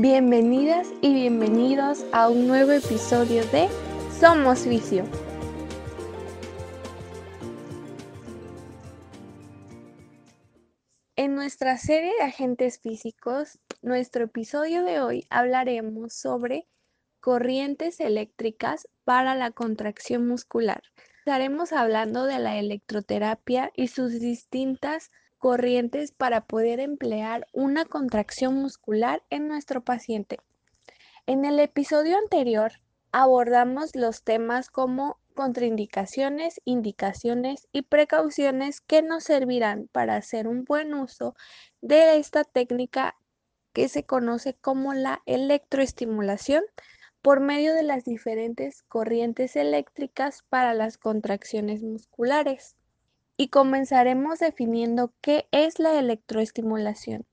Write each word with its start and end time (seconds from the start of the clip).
Bienvenidas 0.00 0.88
y 1.02 1.12
bienvenidos 1.12 2.06
a 2.12 2.30
un 2.30 2.46
nuevo 2.46 2.72
episodio 2.72 3.44
de 3.48 3.68
Somos 4.18 4.66
Vicio. 4.66 5.04
En 11.16 11.34
nuestra 11.34 11.76
serie 11.76 12.14
de 12.18 12.24
agentes 12.24 12.80
físicos, 12.80 13.58
nuestro 13.82 14.24
episodio 14.24 14.84
de 14.84 15.02
hoy 15.02 15.26
hablaremos 15.28 16.14
sobre 16.14 16.66
corrientes 17.20 18.00
eléctricas 18.00 18.88
para 19.04 19.34
la 19.34 19.50
contracción 19.50 20.26
muscular. 20.26 20.80
Estaremos 21.18 21.74
hablando 21.74 22.24
de 22.24 22.38
la 22.38 22.58
electroterapia 22.58 23.70
y 23.76 23.88
sus 23.88 24.18
distintas 24.18 25.10
corrientes 25.40 26.12
para 26.12 26.42
poder 26.42 26.78
emplear 26.78 27.48
una 27.52 27.86
contracción 27.86 28.54
muscular 28.54 29.24
en 29.30 29.48
nuestro 29.48 29.82
paciente. 29.82 30.38
En 31.26 31.44
el 31.44 31.58
episodio 31.58 32.18
anterior 32.18 32.72
abordamos 33.10 33.96
los 33.96 34.22
temas 34.22 34.68
como 34.70 35.18
contraindicaciones, 35.34 36.60
indicaciones 36.66 37.66
y 37.72 37.82
precauciones 37.82 38.82
que 38.82 39.00
nos 39.02 39.24
servirán 39.24 39.88
para 39.90 40.16
hacer 40.16 40.46
un 40.46 40.64
buen 40.64 40.92
uso 40.92 41.34
de 41.80 42.18
esta 42.18 42.44
técnica 42.44 43.16
que 43.72 43.88
se 43.88 44.04
conoce 44.04 44.54
como 44.54 44.92
la 44.92 45.22
electroestimulación 45.24 46.62
por 47.22 47.40
medio 47.40 47.72
de 47.72 47.82
las 47.82 48.04
diferentes 48.04 48.82
corrientes 48.82 49.56
eléctricas 49.56 50.44
para 50.50 50.74
las 50.74 50.98
contracciones 50.98 51.82
musculares 51.82 52.76
y 53.40 53.48
comenzaremos 53.48 54.38
definiendo 54.38 55.14
qué 55.22 55.48
es 55.50 55.78
la 55.78 55.98
electroestimulación. 55.98 57.24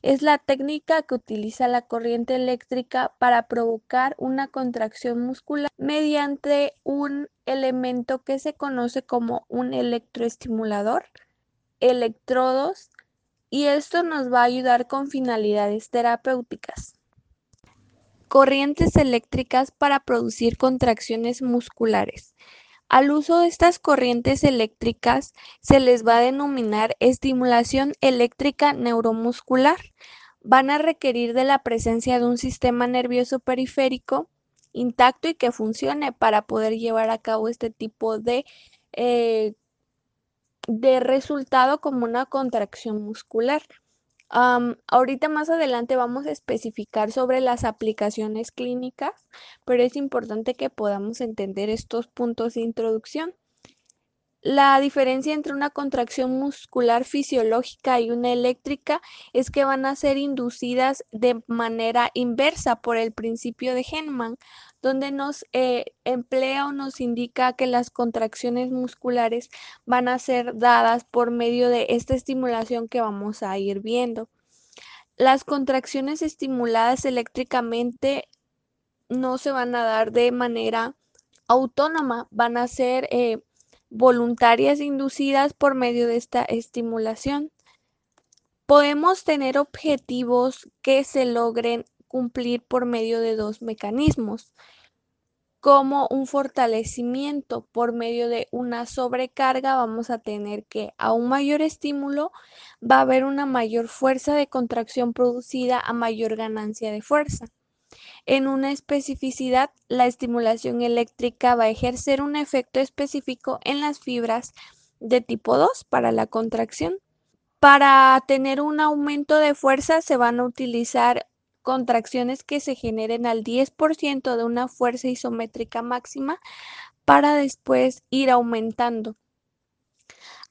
Es 0.00 0.22
la 0.22 0.38
técnica 0.38 1.02
que 1.02 1.16
utiliza 1.16 1.66
la 1.66 1.82
corriente 1.82 2.36
eléctrica 2.36 3.16
para 3.18 3.48
provocar 3.48 4.14
una 4.16 4.46
contracción 4.46 5.22
muscular 5.22 5.68
mediante 5.76 6.74
un 6.84 7.26
elemento 7.46 8.22
que 8.22 8.38
se 8.38 8.54
conoce 8.54 9.02
como 9.02 9.44
un 9.48 9.74
electroestimulador, 9.74 11.06
electrodos, 11.80 12.90
y 13.50 13.64
esto 13.64 14.04
nos 14.04 14.32
va 14.32 14.42
a 14.42 14.44
ayudar 14.44 14.86
con 14.86 15.08
finalidades 15.08 15.90
terapéuticas. 15.90 16.94
Corrientes 18.28 18.94
eléctricas 18.94 19.72
para 19.72 19.98
producir 19.98 20.58
contracciones 20.58 21.42
musculares. 21.42 22.36
Al 22.88 23.10
uso 23.10 23.40
de 23.40 23.48
estas 23.48 23.80
corrientes 23.80 24.44
eléctricas 24.44 25.34
se 25.60 25.80
les 25.80 26.06
va 26.06 26.18
a 26.18 26.20
denominar 26.20 26.96
estimulación 27.00 27.94
eléctrica 28.00 28.72
neuromuscular. 28.72 29.78
Van 30.40 30.70
a 30.70 30.78
requerir 30.78 31.34
de 31.34 31.44
la 31.44 31.64
presencia 31.64 32.20
de 32.20 32.26
un 32.26 32.38
sistema 32.38 32.86
nervioso 32.86 33.40
periférico 33.40 34.30
intacto 34.72 35.28
y 35.28 35.34
que 35.34 35.50
funcione 35.50 36.12
para 36.12 36.42
poder 36.42 36.74
llevar 36.74 37.10
a 37.10 37.18
cabo 37.18 37.48
este 37.48 37.70
tipo 37.70 38.18
de, 38.18 38.44
eh, 38.92 39.54
de 40.68 41.00
resultado 41.00 41.80
como 41.80 42.04
una 42.04 42.26
contracción 42.26 43.02
muscular 43.02 43.62
ahorita 44.30 45.28
más 45.28 45.50
adelante 45.50 45.96
vamos 45.96 46.26
a 46.26 46.30
especificar 46.30 47.12
sobre 47.12 47.40
las 47.40 47.64
aplicaciones 47.64 48.52
clínicas, 48.52 49.26
pero 49.64 49.82
es 49.82 49.96
importante 49.96 50.54
que 50.54 50.70
podamos 50.70 51.20
entender 51.20 51.70
estos 51.70 52.08
puntos 52.08 52.54
de 52.54 52.62
introducción. 52.62 53.34
La 54.48 54.78
diferencia 54.78 55.34
entre 55.34 55.52
una 55.52 55.70
contracción 55.70 56.38
muscular 56.38 57.04
fisiológica 57.04 58.00
y 58.00 58.12
una 58.12 58.32
eléctrica 58.32 59.02
es 59.32 59.50
que 59.50 59.64
van 59.64 59.84
a 59.84 59.96
ser 59.96 60.18
inducidas 60.18 61.04
de 61.10 61.42
manera 61.48 62.12
inversa 62.14 62.76
por 62.76 62.96
el 62.96 63.12
principio 63.12 63.74
de 63.74 63.84
Henman, 63.90 64.36
donde 64.80 65.10
nos 65.10 65.44
eh, 65.52 65.86
emplea 66.04 66.68
o 66.68 66.72
nos 66.72 67.00
indica 67.00 67.54
que 67.54 67.66
las 67.66 67.90
contracciones 67.90 68.70
musculares 68.70 69.50
van 69.84 70.06
a 70.06 70.16
ser 70.20 70.56
dadas 70.56 71.02
por 71.02 71.32
medio 71.32 71.68
de 71.68 71.86
esta 71.88 72.14
estimulación 72.14 72.86
que 72.86 73.00
vamos 73.00 73.42
a 73.42 73.58
ir 73.58 73.80
viendo. 73.80 74.28
Las 75.16 75.42
contracciones 75.42 76.22
estimuladas 76.22 77.04
eléctricamente 77.04 78.28
no 79.08 79.38
se 79.38 79.50
van 79.50 79.74
a 79.74 79.82
dar 79.82 80.12
de 80.12 80.30
manera 80.30 80.94
autónoma, 81.48 82.28
van 82.30 82.56
a 82.56 82.68
ser 82.68 83.08
eh, 83.10 83.40
voluntarias 83.90 84.80
inducidas 84.80 85.52
por 85.52 85.74
medio 85.74 86.06
de 86.06 86.16
esta 86.16 86.42
estimulación. 86.42 87.52
Podemos 88.66 89.24
tener 89.24 89.58
objetivos 89.58 90.68
que 90.82 91.04
se 91.04 91.24
logren 91.24 91.84
cumplir 92.08 92.62
por 92.62 92.86
medio 92.86 93.20
de 93.20 93.36
dos 93.36 93.62
mecanismos, 93.62 94.52
como 95.66 96.06
un 96.10 96.28
fortalecimiento 96.28 97.66
por 97.72 97.92
medio 97.92 98.28
de 98.28 98.46
una 98.52 98.86
sobrecarga, 98.86 99.74
vamos 99.74 100.10
a 100.10 100.18
tener 100.20 100.64
que 100.64 100.92
a 100.96 101.12
un 101.12 101.28
mayor 101.28 101.60
estímulo 101.60 102.30
va 102.80 102.98
a 102.98 103.00
haber 103.00 103.24
una 103.24 103.46
mayor 103.46 103.88
fuerza 103.88 104.36
de 104.36 104.46
contracción 104.46 105.12
producida 105.12 105.80
a 105.80 105.92
mayor 105.92 106.36
ganancia 106.36 106.92
de 106.92 107.02
fuerza. 107.02 107.46
En 108.26 108.48
una 108.48 108.72
especificidad, 108.72 109.70
la 109.88 110.06
estimulación 110.06 110.82
eléctrica 110.82 111.54
va 111.54 111.64
a 111.64 111.68
ejercer 111.68 112.22
un 112.22 112.36
efecto 112.36 112.80
específico 112.80 113.60
en 113.64 113.80
las 113.80 113.98
fibras 114.00 114.52
de 115.00 115.20
tipo 115.20 115.56
2 115.56 115.84
para 115.84 116.12
la 116.12 116.26
contracción. 116.26 116.98
Para 117.60 118.22
tener 118.26 118.60
un 118.60 118.80
aumento 118.80 119.36
de 119.36 119.54
fuerza 119.54 120.02
se 120.02 120.16
van 120.16 120.40
a 120.40 120.44
utilizar 120.44 121.26
contracciones 121.62 122.44
que 122.44 122.60
se 122.60 122.74
generen 122.74 123.26
al 123.26 123.42
10% 123.42 124.36
de 124.36 124.44
una 124.44 124.68
fuerza 124.68 125.08
isométrica 125.08 125.82
máxima 125.82 126.38
para 127.04 127.34
después 127.34 128.02
ir 128.10 128.30
aumentando. 128.30 129.16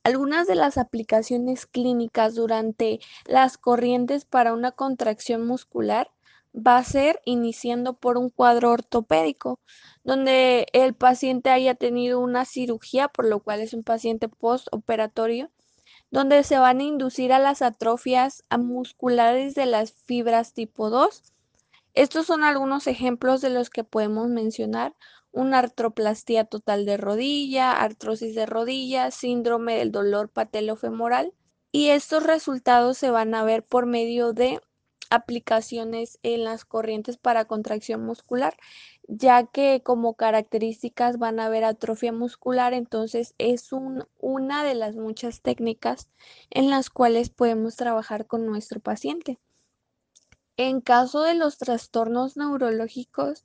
Algunas 0.03 0.45
de 0.45 0.55
las 0.55 0.77
aplicaciones 0.77 1.65
clínicas 1.65 2.35
durante 2.35 2.99
las 3.25 3.57
corrientes 3.57 4.25
para 4.25 4.53
una 4.53 4.71
contracción 4.71 5.47
muscular 5.47 6.11
va 6.55 6.77
a 6.77 6.83
ser 6.83 7.21
iniciando 7.25 7.93
por 7.93 8.17
un 8.17 8.29
cuadro 8.29 8.71
ortopédico, 8.71 9.59
donde 10.03 10.67
el 10.73 10.93
paciente 10.93 11.49
haya 11.49 11.75
tenido 11.75 12.19
una 12.19 12.45
cirugía, 12.45 13.07
por 13.09 13.25
lo 13.25 13.41
cual 13.41 13.61
es 13.61 13.73
un 13.73 13.83
paciente 13.83 14.29
postoperatorio, 14.29 15.51
donde 16.11 16.43
se 16.43 16.57
van 16.57 16.79
a 16.79 16.83
inducir 16.83 17.33
a 17.33 17.39
las 17.39 17.61
atrofias 17.61 18.43
musculares 18.57 19.55
de 19.55 19.65
las 19.65 19.91
fibras 19.91 20.53
tipo 20.53 20.89
2. 20.89 21.23
Estos 21.93 22.25
son 22.25 22.43
algunos 22.43 22.87
ejemplos 22.87 23.41
de 23.41 23.49
los 23.49 23.69
que 23.69 23.83
podemos 23.83 24.27
mencionar. 24.29 24.95
Una 25.31 25.59
artroplastía 25.59 26.45
total 26.45 26.85
de 26.85 26.97
rodilla, 26.97 27.71
artrosis 27.71 28.35
de 28.35 28.45
rodilla, 28.45 29.11
síndrome 29.11 29.77
del 29.77 29.91
dolor 29.91 30.29
patelofemoral. 30.29 31.33
Y 31.71 31.89
estos 31.89 32.23
resultados 32.23 32.97
se 32.97 33.11
van 33.11 33.33
a 33.33 33.43
ver 33.43 33.63
por 33.63 33.85
medio 33.85 34.31
de 34.31 34.61
aplicaciones 35.15 36.19
en 36.23 36.43
las 36.43 36.65
corrientes 36.65 37.17
para 37.17 37.45
contracción 37.45 38.05
muscular, 38.05 38.55
ya 39.07 39.45
que 39.45 39.81
como 39.83 40.13
características 40.15 41.17
van 41.17 41.39
a 41.39 41.45
haber 41.45 41.63
atrofia 41.63 42.11
muscular, 42.11 42.73
entonces 42.73 43.35
es 43.37 43.69
una 44.19 44.63
de 44.63 44.75
las 44.75 44.95
muchas 44.95 45.41
técnicas 45.41 46.07
en 46.49 46.69
las 46.69 46.89
cuales 46.89 47.29
podemos 47.29 47.75
trabajar 47.75 48.27
con 48.27 48.45
nuestro 48.45 48.79
paciente. 48.79 49.39
En 50.57 50.79
caso 50.79 51.21
de 51.21 51.33
los 51.33 51.57
trastornos 51.57 52.37
neurológicos, 52.37 53.43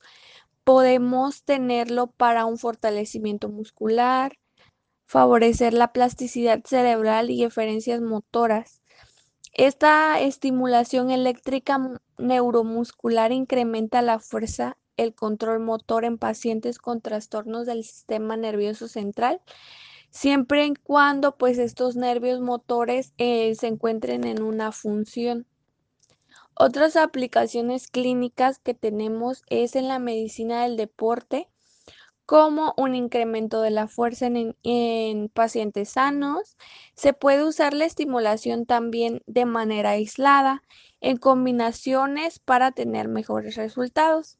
podemos 0.64 1.42
tenerlo 1.42 2.08
para 2.08 2.44
un 2.44 2.58
fortalecimiento 2.58 3.48
muscular, 3.48 4.38
favorecer 5.06 5.74
la 5.74 5.92
plasticidad 5.92 6.62
cerebral 6.64 7.30
y 7.30 7.42
eferencias 7.42 8.00
motoras, 8.00 8.80
esta 9.52 10.20
estimulación 10.20 11.10
eléctrica 11.10 12.00
neuromuscular 12.18 13.32
incrementa 13.32 14.00
la 14.00 14.18
fuerza, 14.18 14.76
el 14.96 15.14
control 15.14 15.60
motor 15.60 16.04
en 16.04 16.18
pacientes 16.18 16.78
con 16.78 17.00
trastornos 17.00 17.66
del 17.66 17.84
sistema 17.84 18.36
nervioso 18.36 18.86
central, 18.86 19.40
siempre 20.10 20.66
y 20.66 20.74
cuando 20.74 21.36
pues 21.36 21.58
estos 21.58 21.96
nervios 21.96 22.40
motores 22.40 23.12
eh, 23.18 23.54
se 23.56 23.66
encuentren 23.66 24.24
en 24.24 24.42
una 24.42 24.72
función. 24.72 25.46
Otras 26.54 26.94
aplicaciones 26.96 27.88
clínicas 27.88 28.58
que 28.60 28.74
tenemos 28.74 29.42
es 29.48 29.74
en 29.76 29.88
la 29.88 29.98
medicina 29.98 30.62
del 30.62 30.76
deporte, 30.76 31.49
como 32.30 32.74
un 32.76 32.94
incremento 32.94 33.60
de 33.60 33.72
la 33.72 33.88
fuerza 33.88 34.28
en, 34.28 35.28
pacientes 35.30 35.88
sanos. 35.88 36.56
Se 36.94 37.12
puede 37.12 37.42
usar 37.42 37.74
la 37.74 37.86
estimulación 37.86 38.66
también 38.66 39.20
de 39.26 39.46
manera 39.46 39.90
aislada 39.90 40.62
en 41.00 41.16
combinaciones 41.16 42.38
para 42.38 42.70
tener 42.70 43.08
mejores 43.08 43.56
resultados. 43.56 44.38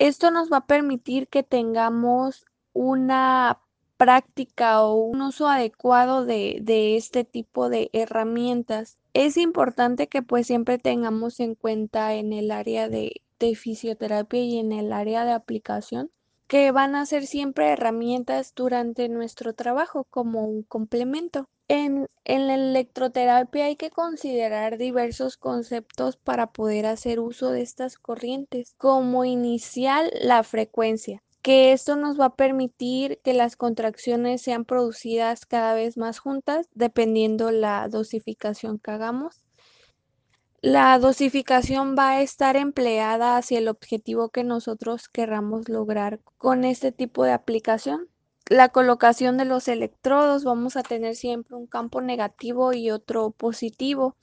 Esto 0.00 0.32
nos 0.32 0.52
va 0.52 0.56
a 0.56 0.66
permitir 0.66 1.28
que 1.28 1.44
tengamos 1.44 2.44
una 2.72 3.60
práctica 3.96 4.82
o 4.82 4.94
un 4.94 5.22
uso 5.22 5.46
adecuado 5.46 6.24
de, 6.24 6.96
este 6.96 7.22
tipo 7.22 7.68
de 7.68 7.88
herramientas. 7.92 8.98
Es 9.14 9.36
importante 9.36 10.08
que 10.08 10.22
pues 10.22 10.48
siempre 10.48 10.78
tengamos 10.78 11.38
en 11.38 11.54
cuenta 11.54 12.14
en 12.14 12.32
el 12.32 12.50
área 12.50 12.88
de 12.88 13.22
de 13.38 13.54
fisioterapia 13.54 14.40
y 14.40 14.58
en 14.58 14.72
el 14.72 14.92
área 14.92 15.24
de 15.24 15.30
aplicación, 15.30 16.10
que 16.48 16.72
van 16.72 16.96
a 16.96 17.04
ser 17.04 17.26
siempre 17.26 17.68
herramientas 17.68 18.54
durante 18.56 19.08
nuestro 19.10 19.52
trabajo 19.52 20.04
como 20.10 20.44
un 20.46 20.62
complemento. 20.62 21.44
En, 21.68 22.06
la 22.24 22.54
electroterapia 22.54 23.66
hay 23.66 23.76
que 23.76 23.90
considerar 23.90 24.78
diversos 24.78 25.36
conceptos 25.36 26.16
para 26.16 26.46
poder 26.50 26.86
hacer 26.86 27.20
uso 27.20 27.50
de 27.50 27.60
estas 27.60 27.98
corrientes, 27.98 28.74
como 28.78 29.26
inicial 29.26 30.10
la 30.22 30.42
frecuencia, 30.42 31.22
que 31.42 31.72
esto 31.72 31.96
nos 31.96 32.18
va 32.18 32.26
a 32.26 32.36
permitir 32.36 33.20
que 33.22 33.34
las 33.34 33.56
contracciones 33.56 34.40
sean 34.40 34.64
producidas 34.64 35.44
cada 35.44 35.74
vez 35.74 35.98
más 35.98 36.18
juntas 36.18 36.66
dependiendo 36.72 37.50
la 37.50 37.88
dosificación 37.88 38.78
que 38.78 38.90
hagamos. 38.90 39.42
La 40.60 40.98
dosificación 40.98 41.96
va 41.98 42.10
a 42.10 42.22
estar 42.22 42.56
empleada 42.56 43.36
hacia 43.36 43.58
el 43.58 43.68
objetivo 43.68 44.28
que 44.28 44.44
nosotros 44.44 45.08
querramos 45.08 45.68
lograr 45.68 46.20
con 46.36 46.64
este 46.64 46.92
tipo 46.92 47.24
de 47.24 47.32
aplicación 47.32 48.08
la 48.50 48.70
colocación 48.70 49.36
de 49.36 49.44
los 49.44 49.68
electrodos 49.68 50.42
vamos 50.42 50.76
a 50.76 50.82
tener 50.82 51.16
siempre 51.16 51.54
un 51.54 51.66
campo 51.66 52.00
negativo 52.00 52.72
y 52.72 52.90
otro 52.90 53.30
positivo 53.30 54.16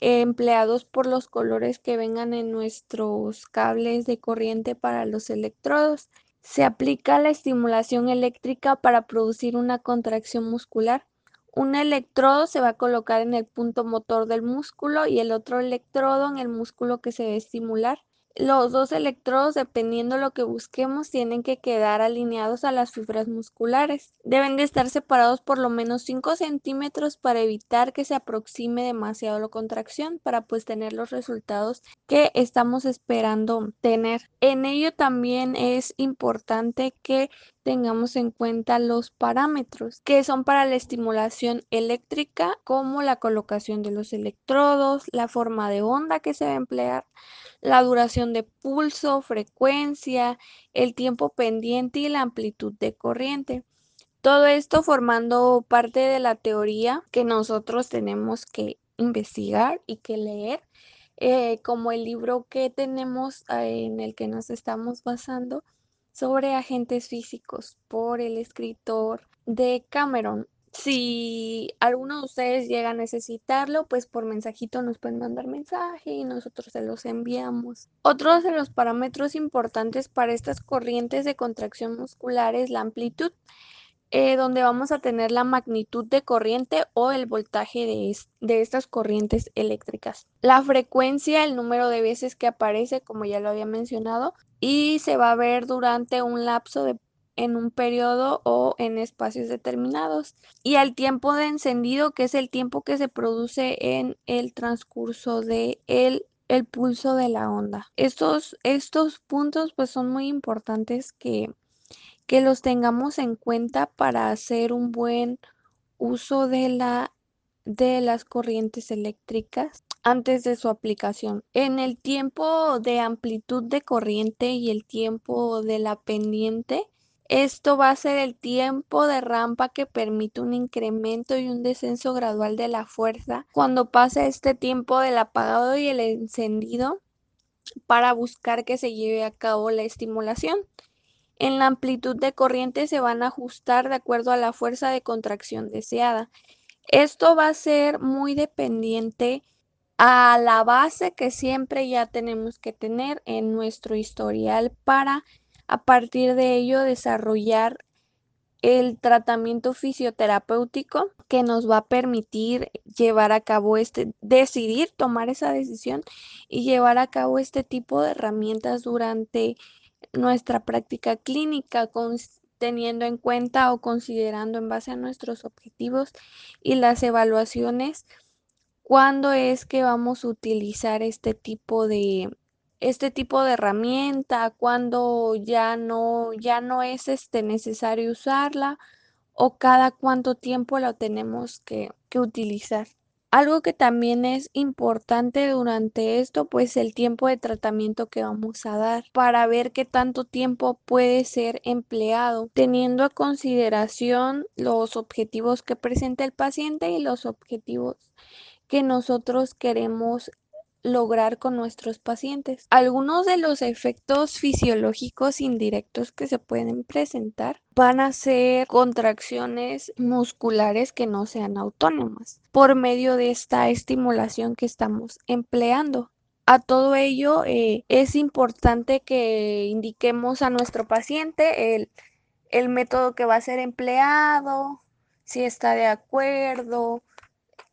empleados 0.00 0.84
por 0.84 1.06
los 1.06 1.26
colores 1.26 1.78
que 1.78 1.96
vengan 1.96 2.34
en 2.34 2.52
nuestros 2.52 3.46
cables 3.46 4.04
de 4.04 4.20
corriente 4.20 4.74
para 4.74 5.06
los 5.06 5.30
electrodos. 5.30 6.10
Se 6.42 6.64
aplica 6.64 7.18
la 7.18 7.30
estimulación 7.30 8.10
eléctrica 8.10 8.76
para 8.76 9.06
producir 9.06 9.56
una 9.56 9.78
contracción 9.78 10.44
muscular. 10.50 11.06
Un 11.54 11.74
electrodo 11.74 12.46
se 12.46 12.60
va 12.60 12.68
a 12.68 12.76
colocar 12.78 13.20
en 13.20 13.34
el 13.34 13.44
punto 13.44 13.84
motor 13.84 14.26
del 14.26 14.40
músculo 14.40 15.06
y 15.06 15.20
el 15.20 15.32
otro 15.32 15.60
electrodo 15.60 16.28
en 16.28 16.38
el 16.38 16.48
músculo 16.48 17.02
que 17.02 17.12
se 17.12 17.24
va 17.24 17.32
a 17.32 17.36
estimular. 17.36 17.98
Los 18.34 18.72
dos 18.72 18.92
electrodos, 18.92 19.52
dependiendo 19.54 20.16
lo 20.16 20.30
que 20.30 20.42
busquemos, 20.42 21.10
tienen 21.10 21.42
que 21.42 21.58
quedar 21.58 22.00
alineados 22.00 22.64
a 22.64 22.72
las 22.72 22.90
fibras 22.90 23.28
musculares. 23.28 24.14
Deben 24.24 24.56
de 24.56 24.62
estar 24.62 24.88
separados 24.88 25.42
por 25.42 25.58
lo 25.58 25.68
menos 25.68 26.02
5 26.04 26.36
centímetros 26.36 27.18
para 27.18 27.40
evitar 27.40 27.92
que 27.92 28.06
se 28.06 28.14
aproxime 28.14 28.84
demasiado 28.84 29.38
la 29.38 29.48
contracción 29.48 30.18
para 30.22 30.46
pues 30.46 30.64
tener 30.64 30.94
los 30.94 31.10
resultados 31.10 31.82
que 32.06 32.30
estamos 32.32 32.86
esperando 32.86 33.72
tener. 33.82 34.30
En 34.40 34.64
ello 34.64 34.94
también 34.94 35.54
es 35.54 35.92
importante 35.98 36.94
que 37.02 37.28
tengamos 37.62 38.16
en 38.16 38.30
cuenta 38.30 38.78
los 38.78 39.10
parámetros 39.10 40.00
que 40.00 40.24
son 40.24 40.44
para 40.44 40.64
la 40.64 40.74
estimulación 40.74 41.62
eléctrica 41.70 42.58
como 42.64 43.02
la 43.02 43.16
colocación 43.16 43.82
de 43.82 43.90
los 43.90 44.12
electrodos, 44.12 45.04
la 45.12 45.28
forma 45.28 45.70
de 45.70 45.82
onda 45.82 46.20
que 46.20 46.34
se 46.34 46.44
va 46.44 46.52
a 46.52 46.56
emplear, 46.56 47.06
la 47.60 47.82
duración 47.82 48.32
de 48.32 48.42
pulso, 48.42 49.22
frecuencia, 49.22 50.38
el 50.74 50.94
tiempo 50.94 51.30
pendiente 51.30 52.00
y 52.00 52.08
la 52.08 52.22
amplitud 52.22 52.72
de 52.78 52.94
corriente. 52.94 53.64
Todo 54.20 54.46
esto 54.46 54.82
formando 54.82 55.64
parte 55.66 56.00
de 56.00 56.20
la 56.20 56.36
teoría 56.36 57.02
que 57.10 57.24
nosotros 57.24 57.88
tenemos 57.88 58.46
que 58.46 58.78
investigar 58.96 59.80
y 59.86 59.96
que 59.96 60.16
leer, 60.16 60.62
eh, 61.16 61.60
como 61.62 61.92
el 61.92 62.04
libro 62.04 62.46
que 62.48 62.70
tenemos 62.70 63.42
eh, 63.50 63.84
en 63.84 64.00
el 64.00 64.14
que 64.14 64.28
nos 64.28 64.50
estamos 64.50 65.02
basando 65.04 65.64
sobre 66.12 66.54
agentes 66.54 67.08
físicos 67.08 67.76
por 67.88 68.20
el 68.20 68.38
escritor 68.38 69.22
de 69.46 69.84
Cameron. 69.88 70.46
Si 70.72 71.74
alguno 71.80 72.18
de 72.18 72.24
ustedes 72.24 72.68
llega 72.68 72.90
a 72.90 72.94
necesitarlo, 72.94 73.86
pues 73.86 74.06
por 74.06 74.24
mensajito 74.24 74.80
nos 74.80 74.98
pueden 74.98 75.18
mandar 75.18 75.46
mensaje 75.46 76.12
y 76.12 76.24
nosotros 76.24 76.68
se 76.72 76.80
los 76.80 77.04
enviamos. 77.04 77.90
Otros 78.00 78.42
de 78.42 78.52
los 78.52 78.70
parámetros 78.70 79.34
importantes 79.34 80.08
para 80.08 80.32
estas 80.32 80.60
corrientes 80.60 81.26
de 81.26 81.36
contracción 81.36 81.98
muscular 81.98 82.54
es 82.54 82.70
la 82.70 82.80
amplitud. 82.80 83.32
Eh, 84.14 84.36
donde 84.36 84.62
vamos 84.62 84.92
a 84.92 84.98
tener 84.98 85.32
la 85.32 85.42
magnitud 85.42 86.04
de 86.04 86.20
corriente 86.20 86.84
o 86.92 87.12
el 87.12 87.24
voltaje 87.24 87.86
de, 87.86 88.14
de, 88.40 88.60
estas 88.60 88.86
corrientes 88.86 89.50
eléctricas. 89.54 90.26
La 90.42 90.60
frecuencia, 90.60 91.44
el 91.44 91.56
número 91.56 91.88
de 91.88 92.02
veces 92.02 92.36
que 92.36 92.46
aparece, 92.46 93.00
como 93.00 93.24
ya 93.24 93.40
lo 93.40 93.48
había 93.48 93.64
mencionado, 93.64 94.34
y 94.60 94.98
se 94.98 95.16
va 95.16 95.30
a 95.30 95.36
ver 95.36 95.66
durante 95.66 96.20
un 96.20 96.44
lapso 96.44 96.84
de 96.84 96.98
en 97.36 97.56
un 97.56 97.70
periodo 97.70 98.42
o 98.44 98.74
en 98.76 98.98
espacios 98.98 99.48
determinados 99.48 100.36
y 100.62 100.74
al 100.74 100.94
tiempo 100.94 101.32
de 101.32 101.46
encendido 101.46 102.10
que 102.10 102.24
es 102.24 102.34
el 102.34 102.50
tiempo 102.50 102.82
que 102.82 102.98
se 102.98 103.08
produce 103.08 103.78
en 103.80 104.18
el 104.26 104.52
transcurso 104.52 105.40
de 105.40 105.80
el, 105.86 106.26
el 106.48 106.66
pulso 106.66 107.14
de 107.14 107.30
la 107.30 107.50
onda. 107.50 107.90
Estos, 107.96 108.58
estos 108.62 109.20
puntos 109.20 109.72
pues 109.72 109.88
son 109.88 110.10
muy 110.10 110.28
importantes 110.28 111.12
que, 111.12 111.50
que 112.26 112.40
los 112.40 112.62
tengamos 112.62 113.18
en 113.18 113.36
cuenta 113.36 113.86
para 113.86 114.30
hacer 114.30 114.72
un 114.72 114.92
buen 114.92 115.38
uso 115.98 116.48
de 116.48 116.68
la 116.68 117.12
de 117.64 118.00
las 118.00 118.24
corrientes 118.24 118.90
eléctricas 118.90 119.84
antes 120.02 120.42
de 120.42 120.56
su 120.56 120.68
aplicación. 120.68 121.44
En 121.52 121.78
el 121.78 121.96
tiempo 121.96 122.80
de 122.80 122.98
amplitud 123.00 123.62
de 123.62 123.82
corriente 123.82 124.50
y 124.50 124.70
el 124.70 124.84
tiempo 124.84 125.62
de 125.62 125.78
la 125.78 125.96
pendiente, 125.96 126.88
esto 127.28 127.76
va 127.76 127.90
a 127.90 127.96
ser 127.96 128.18
el 128.18 128.34
tiempo 128.34 129.06
de 129.06 129.20
rampa 129.20 129.68
que 129.68 129.86
permite 129.86 130.40
un 130.40 130.52
incremento 130.52 131.38
y 131.38 131.48
un 131.48 131.62
descenso 131.62 132.12
gradual 132.14 132.56
de 132.56 132.68
la 132.68 132.84
fuerza 132.84 133.46
cuando 133.52 133.90
pasa 133.90 134.26
este 134.26 134.54
tiempo 134.54 134.98
del 134.98 135.16
apagado 135.18 135.76
y 135.76 135.88
el 135.88 136.00
encendido 136.00 137.00
para 137.86 138.12
buscar 138.12 138.64
que 138.64 138.76
se 138.76 138.92
lleve 138.92 139.24
a 139.24 139.30
cabo 139.30 139.70
la 139.70 139.82
estimulación. 139.82 140.58
En 141.42 141.58
la 141.58 141.66
amplitud 141.66 142.14
de 142.14 142.32
corriente 142.32 142.86
se 142.86 143.00
van 143.00 143.24
a 143.24 143.26
ajustar 143.26 143.88
de 143.88 143.96
acuerdo 143.96 144.30
a 144.30 144.36
la 144.36 144.52
fuerza 144.52 144.90
de 144.90 145.02
contracción 145.02 145.72
deseada. 145.72 146.30
Esto 146.86 147.34
va 147.34 147.48
a 147.48 147.54
ser 147.54 147.98
muy 147.98 148.36
dependiente 148.36 149.42
a 149.98 150.38
la 150.38 150.62
base 150.62 151.14
que 151.14 151.32
siempre 151.32 151.88
ya 151.88 152.06
tenemos 152.06 152.60
que 152.60 152.72
tener 152.72 153.24
en 153.24 153.52
nuestro 153.54 153.96
historial 153.96 154.70
para 154.84 155.24
a 155.66 155.82
partir 155.82 156.36
de 156.36 156.54
ello 156.54 156.78
desarrollar 156.78 157.84
el 158.60 159.00
tratamiento 159.00 159.74
fisioterapéutico 159.74 161.10
que 161.26 161.42
nos 161.42 161.68
va 161.68 161.78
a 161.78 161.86
permitir 161.86 162.70
llevar 162.84 163.32
a 163.32 163.40
cabo 163.40 163.78
este, 163.78 164.14
decidir 164.20 164.90
tomar 164.96 165.28
esa 165.28 165.52
decisión 165.52 166.04
y 166.48 166.62
llevar 166.62 166.98
a 166.98 167.08
cabo 167.08 167.40
este 167.40 167.64
tipo 167.64 168.00
de 168.00 168.12
herramientas 168.12 168.82
durante 168.84 169.56
nuestra 170.12 170.64
práctica 170.64 171.16
clínica, 171.16 171.86
con, 171.86 172.16
teniendo 172.58 173.04
en 173.04 173.16
cuenta 173.16 173.72
o 173.72 173.80
considerando 173.80 174.58
en 174.58 174.68
base 174.68 174.92
a 174.92 174.96
nuestros 174.96 175.44
objetivos 175.44 176.12
y 176.62 176.76
las 176.76 177.02
evaluaciones 177.02 178.06
cuándo 178.82 179.32
es 179.32 179.64
que 179.64 179.82
vamos 179.82 180.24
a 180.24 180.28
utilizar 180.28 181.02
este 181.02 181.34
tipo 181.34 181.88
de, 181.88 182.28
este 182.80 183.10
tipo 183.10 183.42
de 183.42 183.52
herramienta, 183.52 184.50
cuando 184.50 185.34
ya 185.34 185.76
no, 185.76 186.32
ya 186.34 186.60
no 186.60 186.82
es 186.82 187.08
este, 187.08 187.42
necesario 187.42 188.12
usarla 188.12 188.78
o 189.32 189.56
cada 189.56 189.90
cuánto 189.90 190.34
tiempo 190.34 190.78
la 190.78 190.92
tenemos 190.92 191.60
que, 191.60 191.90
que 192.08 192.20
utilizar. 192.20 192.86
Algo 193.32 193.62
que 193.62 193.72
también 193.72 194.26
es 194.26 194.50
importante 194.52 195.48
durante 195.48 196.20
esto, 196.20 196.44
pues 196.44 196.76
el 196.76 196.92
tiempo 196.94 197.28
de 197.28 197.38
tratamiento 197.38 198.06
que 198.08 198.22
vamos 198.22 198.66
a 198.66 198.76
dar 198.76 199.04
para 199.12 199.46
ver 199.46 199.72
qué 199.72 199.86
tanto 199.86 200.24
tiempo 200.26 200.78
puede 200.84 201.24
ser 201.24 201.62
empleado, 201.64 202.50
teniendo 202.52 203.04
a 203.04 203.08
consideración 203.08 204.46
los 204.54 204.96
objetivos 204.98 205.62
que 205.62 205.76
presenta 205.76 206.24
el 206.24 206.32
paciente 206.32 206.90
y 206.90 207.00
los 207.02 207.24
objetivos 207.24 207.96
que 208.68 208.82
nosotros 208.82 209.54
queremos 209.54 210.30
lograr 210.82 211.38
con 211.38 211.56
nuestros 211.56 211.98
pacientes. 211.98 212.66
Algunos 212.70 213.26
de 213.26 213.36
los 213.36 213.62
efectos 213.62 214.38
fisiológicos 214.38 215.40
indirectos 215.40 216.12
que 216.12 216.26
se 216.26 216.38
pueden 216.38 216.84
presentar 216.84 217.60
van 217.74 218.00
a 218.00 218.12
ser 218.12 218.66
contracciones 218.66 219.92
musculares 219.96 220.92
que 220.92 221.06
no 221.06 221.26
sean 221.26 221.56
autónomas 221.56 222.40
por 222.50 222.74
medio 222.74 223.16
de 223.16 223.30
esta 223.30 223.68
estimulación 223.68 224.54
que 224.56 224.66
estamos 224.66 225.18
empleando. 225.26 226.10
A 226.44 226.58
todo 226.58 226.96
ello 226.96 227.44
eh, 227.46 227.84
es 227.88 228.16
importante 228.16 229.00
que 229.00 229.66
indiquemos 229.66 230.42
a 230.42 230.50
nuestro 230.50 230.86
paciente 230.86 231.76
el, 231.76 231.88
el 232.50 232.68
método 232.68 233.14
que 233.14 233.24
va 233.24 233.36
a 233.36 233.40
ser 233.40 233.60
empleado, 233.60 234.80
si 235.24 235.44
está 235.44 235.74
de 235.74 235.86
acuerdo, 235.86 237.02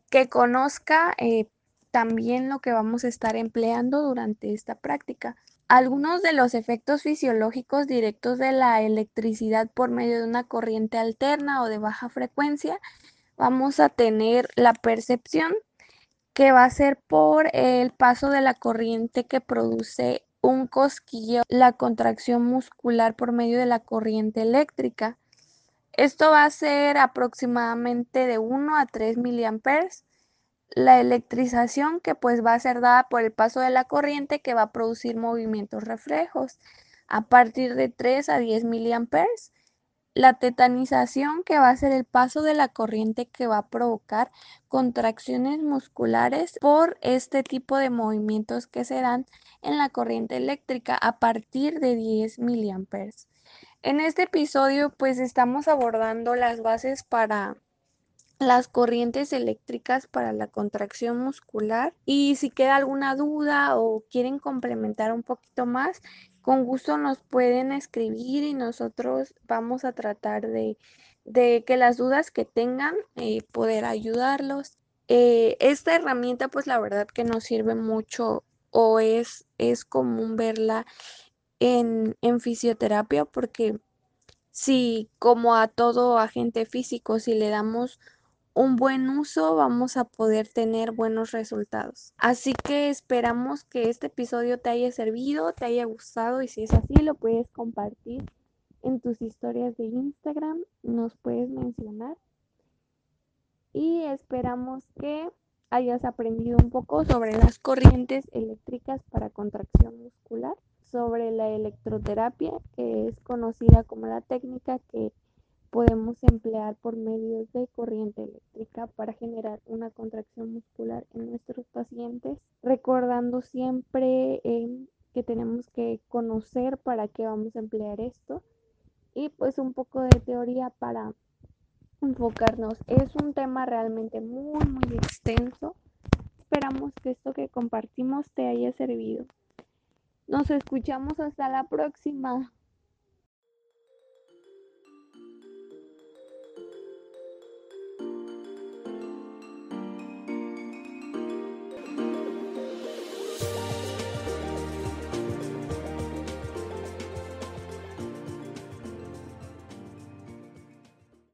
que 0.08 0.28
conozca 0.28 1.14
eh, 1.18 1.46
también 1.90 2.48
lo 2.48 2.60
que 2.60 2.72
vamos 2.72 3.04
a 3.04 3.08
estar 3.08 3.36
empleando 3.36 4.02
durante 4.02 4.52
esta 4.52 4.74
práctica. 4.76 5.36
Algunos 5.68 6.22
de 6.22 6.32
los 6.32 6.54
efectos 6.54 7.02
fisiológicos 7.02 7.86
directos 7.86 8.38
de 8.38 8.52
la 8.52 8.82
electricidad 8.82 9.70
por 9.72 9.90
medio 9.90 10.18
de 10.18 10.24
una 10.28 10.44
corriente 10.44 10.98
alterna 10.98 11.62
o 11.62 11.66
de 11.66 11.78
baja 11.78 12.08
frecuencia, 12.08 12.80
vamos 13.36 13.80
a 13.80 13.88
tener 13.88 14.48
la 14.56 14.72
percepción 14.72 15.52
que 16.32 16.52
va 16.52 16.64
a 16.64 16.70
ser 16.70 16.98
por 17.06 17.50
el 17.54 17.92
paso 17.92 18.30
de 18.30 18.40
la 18.40 18.54
corriente 18.54 19.24
que 19.24 19.40
produce 19.40 20.24
un 20.40 20.66
cosquillo, 20.66 21.42
la 21.48 21.72
contracción 21.72 22.44
muscular 22.44 23.14
por 23.14 23.32
medio 23.32 23.58
de 23.58 23.66
la 23.66 23.80
corriente 23.80 24.42
eléctrica. 24.42 25.18
Esto 25.92 26.30
va 26.30 26.44
a 26.44 26.50
ser 26.50 26.96
aproximadamente 26.98 28.26
de 28.26 28.38
1 28.38 28.76
a 28.76 28.86
3 28.86 29.18
miliamperes. 29.18 30.04
La 30.70 31.00
electrización 31.00 32.00
que 32.00 32.14
pues 32.14 32.44
va 32.44 32.54
a 32.54 32.60
ser 32.60 32.80
dada 32.80 33.08
por 33.08 33.22
el 33.22 33.32
paso 33.32 33.60
de 33.60 33.70
la 33.70 33.84
corriente 33.84 34.40
que 34.40 34.54
va 34.54 34.62
a 34.62 34.72
producir 34.72 35.16
movimientos 35.16 35.84
reflejos 35.84 36.58
a 37.08 37.22
partir 37.22 37.74
de 37.74 37.88
3 37.88 38.28
a 38.28 38.38
10 38.38 38.64
miliamperes 38.64 39.52
la 40.14 40.34
tetanización, 40.34 41.44
que 41.44 41.58
va 41.58 41.70
a 41.70 41.76
ser 41.76 41.92
el 41.92 42.04
paso 42.04 42.42
de 42.42 42.54
la 42.54 42.68
corriente 42.68 43.26
que 43.26 43.46
va 43.46 43.58
a 43.58 43.68
provocar 43.68 44.30
contracciones 44.68 45.62
musculares 45.62 46.58
por 46.60 46.98
este 47.00 47.42
tipo 47.42 47.76
de 47.76 47.90
movimientos 47.90 48.66
que 48.66 48.84
se 48.84 49.00
dan 49.00 49.26
en 49.62 49.78
la 49.78 49.88
corriente 49.88 50.36
eléctrica 50.36 50.96
a 50.96 51.18
partir 51.18 51.80
de 51.80 51.94
10 51.94 52.38
miliamperes. 52.40 53.28
En 53.82 54.00
este 54.00 54.22
episodio 54.22 54.90
pues 54.90 55.18
estamos 55.18 55.68
abordando 55.68 56.34
las 56.34 56.60
bases 56.60 57.04
para 57.04 57.56
las 58.40 58.68
corrientes 58.68 59.34
eléctricas 59.34 60.06
para 60.06 60.32
la 60.32 60.46
contracción 60.46 61.18
muscular 61.18 61.92
y 62.06 62.36
si 62.36 62.48
queda 62.48 62.76
alguna 62.76 63.14
duda 63.14 63.78
o 63.78 64.02
quieren 64.10 64.38
complementar 64.38 65.12
un 65.12 65.22
poquito 65.22 65.66
más, 65.66 66.00
con 66.40 66.64
gusto 66.64 66.96
nos 66.96 67.18
pueden 67.18 67.70
escribir 67.70 68.42
y 68.44 68.54
nosotros 68.54 69.34
vamos 69.46 69.84
a 69.84 69.92
tratar 69.92 70.48
de, 70.48 70.78
que 71.34 71.76
las 71.76 71.98
dudas 71.98 72.30
que 72.30 72.46
tengan 72.46 72.94
eh, 73.16 73.42
poder 73.52 73.84
ayudarlos. 73.84 74.78
Eh, 75.08 75.58
esta 75.60 75.94
herramienta 75.94 76.48
pues 76.48 76.66
la 76.66 76.80
verdad 76.80 77.06
que 77.08 77.24
nos 77.24 77.44
sirve 77.44 77.74
mucho 77.74 78.42
o 78.70 79.00
es, 79.00 79.44
es 79.58 79.84
común 79.84 80.36
verla 80.36 80.86
en, 81.58 82.16
en 82.22 82.40
fisioterapia 82.40 83.26
porque 83.26 83.78
si 84.50 85.10
como 85.18 85.56
a 85.56 85.68
todo 85.68 86.18
agente 86.18 86.64
físico, 86.64 87.18
si 87.18 87.34
le 87.34 87.50
damos 87.50 88.00
un 88.54 88.76
buen 88.76 89.08
uso 89.08 89.54
vamos 89.54 89.96
a 89.96 90.04
poder 90.04 90.48
tener 90.48 90.92
buenos 90.92 91.30
resultados. 91.30 92.12
Así 92.18 92.52
que 92.52 92.90
esperamos 92.90 93.64
que 93.64 93.88
este 93.88 94.08
episodio 94.08 94.58
te 94.58 94.70
haya 94.70 94.90
servido, 94.92 95.52
te 95.52 95.66
haya 95.66 95.84
gustado 95.84 96.42
y 96.42 96.48
si 96.48 96.64
es 96.64 96.72
así 96.72 96.94
lo 96.94 97.14
puedes 97.14 97.48
compartir 97.48 98.24
en 98.82 99.00
tus 99.00 99.20
historias 99.22 99.76
de 99.76 99.84
Instagram, 99.84 100.58
nos 100.82 101.16
puedes 101.16 101.48
mencionar. 101.48 102.16
Y 103.72 104.02
esperamos 104.02 104.84
que 104.98 105.30
hayas 105.70 106.04
aprendido 106.04 106.58
un 106.60 106.70
poco 106.70 107.04
sobre 107.04 107.32
las 107.36 107.58
corrientes 107.58 108.28
eléctricas 108.32 109.00
para 109.10 109.30
contracción 109.30 110.02
muscular, 110.02 110.56
sobre 110.90 111.30
la 111.30 111.48
electroterapia, 111.50 112.52
que 112.74 113.06
es 113.06 113.20
conocida 113.20 113.84
como 113.84 114.06
la 114.06 114.20
técnica 114.22 114.80
que 114.90 115.12
podemos 115.70 116.22
emplear 116.24 116.74
por 116.76 116.96
medio 116.96 117.46
de 117.52 117.68
corriente 117.68 118.24
eléctrica 118.24 118.88
para 118.88 119.12
generar 119.12 119.60
una 119.66 119.90
contracción 119.90 120.52
muscular 120.52 121.06
en 121.14 121.30
nuestros 121.30 121.66
pacientes, 121.68 122.38
recordando 122.62 123.40
siempre 123.40 124.40
eh, 124.44 124.86
que 125.14 125.22
tenemos 125.22 125.70
que 125.70 126.00
conocer 126.08 126.78
para 126.78 127.08
qué 127.08 127.24
vamos 127.24 127.54
a 127.56 127.60
emplear 127.60 128.00
esto 128.00 128.42
y 129.14 129.28
pues 129.30 129.58
un 129.58 129.72
poco 129.72 130.02
de 130.02 130.20
teoría 130.20 130.70
para 130.70 131.12
enfocarnos. 132.00 132.74
Es 132.86 133.14
un 133.16 133.32
tema 133.32 133.66
realmente 133.66 134.20
muy 134.20 134.58
muy 134.66 134.96
extenso. 134.96 135.76
Esperamos 136.38 136.92
que 137.02 137.10
esto 137.10 137.32
que 137.32 137.48
compartimos 137.48 138.28
te 138.30 138.48
haya 138.48 138.72
servido. 138.72 139.24
Nos 140.26 140.50
escuchamos 140.50 141.18
hasta 141.20 141.48
la 141.48 141.64
próxima. 141.64 142.52